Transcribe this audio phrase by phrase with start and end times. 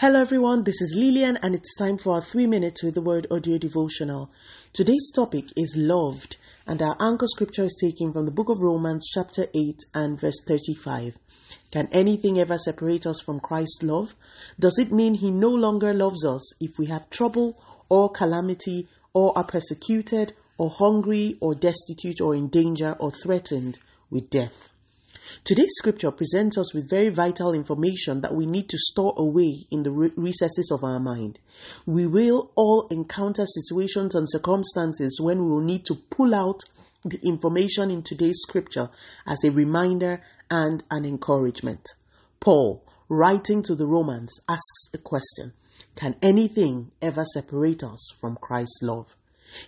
[0.00, 3.26] Hello everyone, this is Lillian and it's time for our 3 minutes with the word
[3.30, 4.30] audio devotional.
[4.72, 9.10] Today's topic is loved and our anchor scripture is taken from the book of Romans
[9.12, 11.18] chapter 8 and verse 35.
[11.70, 14.14] Can anything ever separate us from Christ's love?
[14.58, 17.60] Does it mean he no longer loves us if we have trouble
[17.90, 23.78] or calamity or are persecuted or hungry or destitute or in danger or threatened
[24.08, 24.70] with death?
[25.44, 29.82] Today's scripture presents us with very vital information that we need to store away in
[29.82, 31.38] the recesses of our mind.
[31.86, 36.60] We will all encounter situations and circumstances when we will need to pull out
[37.04, 38.90] the information in today's scripture
[39.26, 40.20] as a reminder
[40.50, 41.86] and an encouragement.
[42.40, 45.52] Paul, writing to the Romans, asks a question
[45.96, 49.16] Can anything ever separate us from Christ's love?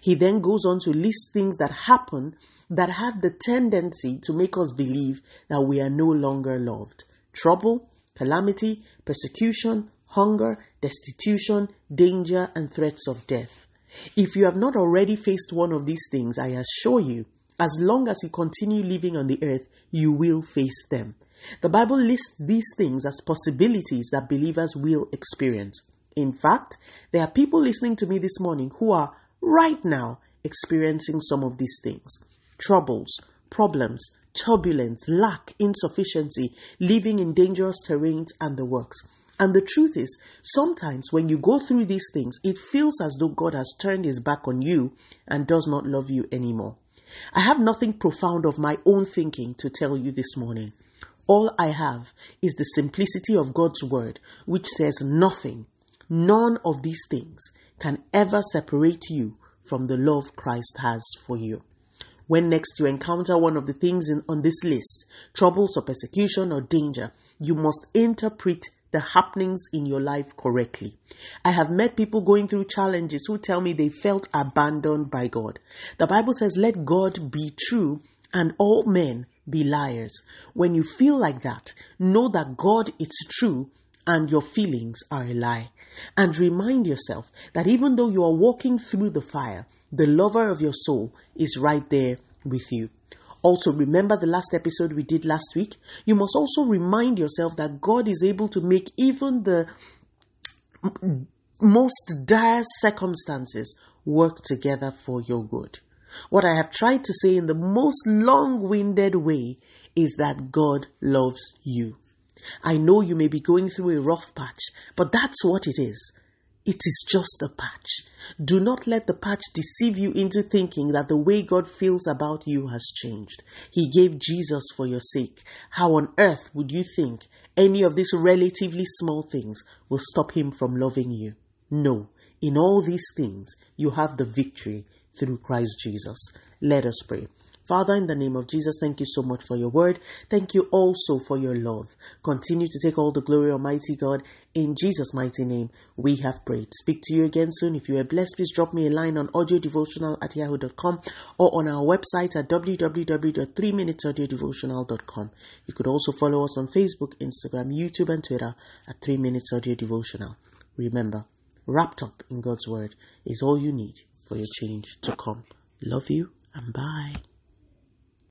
[0.00, 2.36] He then goes on to list things that happen
[2.70, 7.04] that have the tendency to make us believe that we are no longer loved.
[7.32, 13.66] Trouble, calamity, persecution, hunger, destitution, danger, and threats of death.
[14.16, 17.26] If you have not already faced one of these things, I assure you,
[17.58, 21.14] as long as you continue living on the earth, you will face them.
[21.60, 25.82] The Bible lists these things as possibilities that believers will experience.
[26.16, 26.76] In fact,
[27.10, 31.58] there are people listening to me this morning who are right now experiencing some of
[31.58, 32.18] these things
[32.58, 33.18] troubles,
[33.50, 38.98] problems, turbulence, lack, insufficiency, living in dangerous terrains, and the works.
[39.40, 43.28] And the truth is, sometimes when you go through these things, it feels as though
[43.28, 44.92] God has turned his back on you
[45.26, 46.76] and does not love you anymore.
[47.34, 50.72] I have nothing profound of my own thinking to tell you this morning.
[51.26, 55.66] All I have is the simplicity of God's word, which says nothing,
[56.12, 57.40] none of these things
[57.78, 61.62] can ever separate you from the love Christ has for you.
[62.26, 66.52] When next you encounter one of the things in, on this list, troubles or persecution
[66.52, 70.98] or danger, you must interpret the happenings in your life correctly.
[71.46, 75.60] I have met people going through challenges who tell me they felt abandoned by God.
[75.96, 78.00] The Bible says, let God be true
[78.34, 80.20] and all men be liars.
[80.52, 83.70] When you feel like that, know that God is true
[84.06, 85.70] and your feelings are a lie.
[86.16, 90.60] And remind yourself that even though you are walking through the fire, the lover of
[90.60, 92.90] your soul is right there with you.
[93.42, 95.76] Also, remember the last episode we did last week?
[96.04, 99.66] You must also remind yourself that God is able to make even the
[101.60, 103.74] most dire circumstances
[104.04, 105.78] work together for your good.
[106.30, 109.58] What I have tried to say in the most long winded way
[109.96, 111.96] is that God loves you.
[112.62, 116.12] I know you may be going through a rough patch, but that's what it is.
[116.64, 118.02] It is just a patch.
[118.42, 122.46] Do not let the patch deceive you into thinking that the way God feels about
[122.46, 123.42] you has changed.
[123.72, 125.42] He gave Jesus for your sake.
[125.70, 127.26] How on earth would you think
[127.56, 131.34] any of these relatively small things will stop Him from loving you?
[131.68, 132.10] No,
[132.40, 134.84] in all these things, you have the victory
[135.18, 136.18] through Christ Jesus.
[136.60, 137.26] Let us pray.
[137.72, 139.98] Father, in the name of Jesus, thank you so much for your word.
[140.28, 141.96] Thank you also for your love.
[142.22, 144.22] Continue to take all the glory, Almighty God.
[144.52, 146.68] In Jesus' mighty name, we have prayed.
[146.74, 147.74] Speak to you again soon.
[147.74, 151.00] If you are blessed, please drop me a line on audiodevotional at yahoo.com
[151.38, 155.30] or on our website at www.3minutesaudiodevotional.com.
[155.64, 158.54] You could also follow us on Facebook, Instagram, YouTube, and Twitter
[158.86, 160.36] at 3 Minutes Audio Devotional.
[160.76, 161.24] Remember,
[161.66, 162.94] wrapped up in God's Word
[163.24, 165.44] is all you need for your change to come.
[165.80, 167.14] Love you and bye.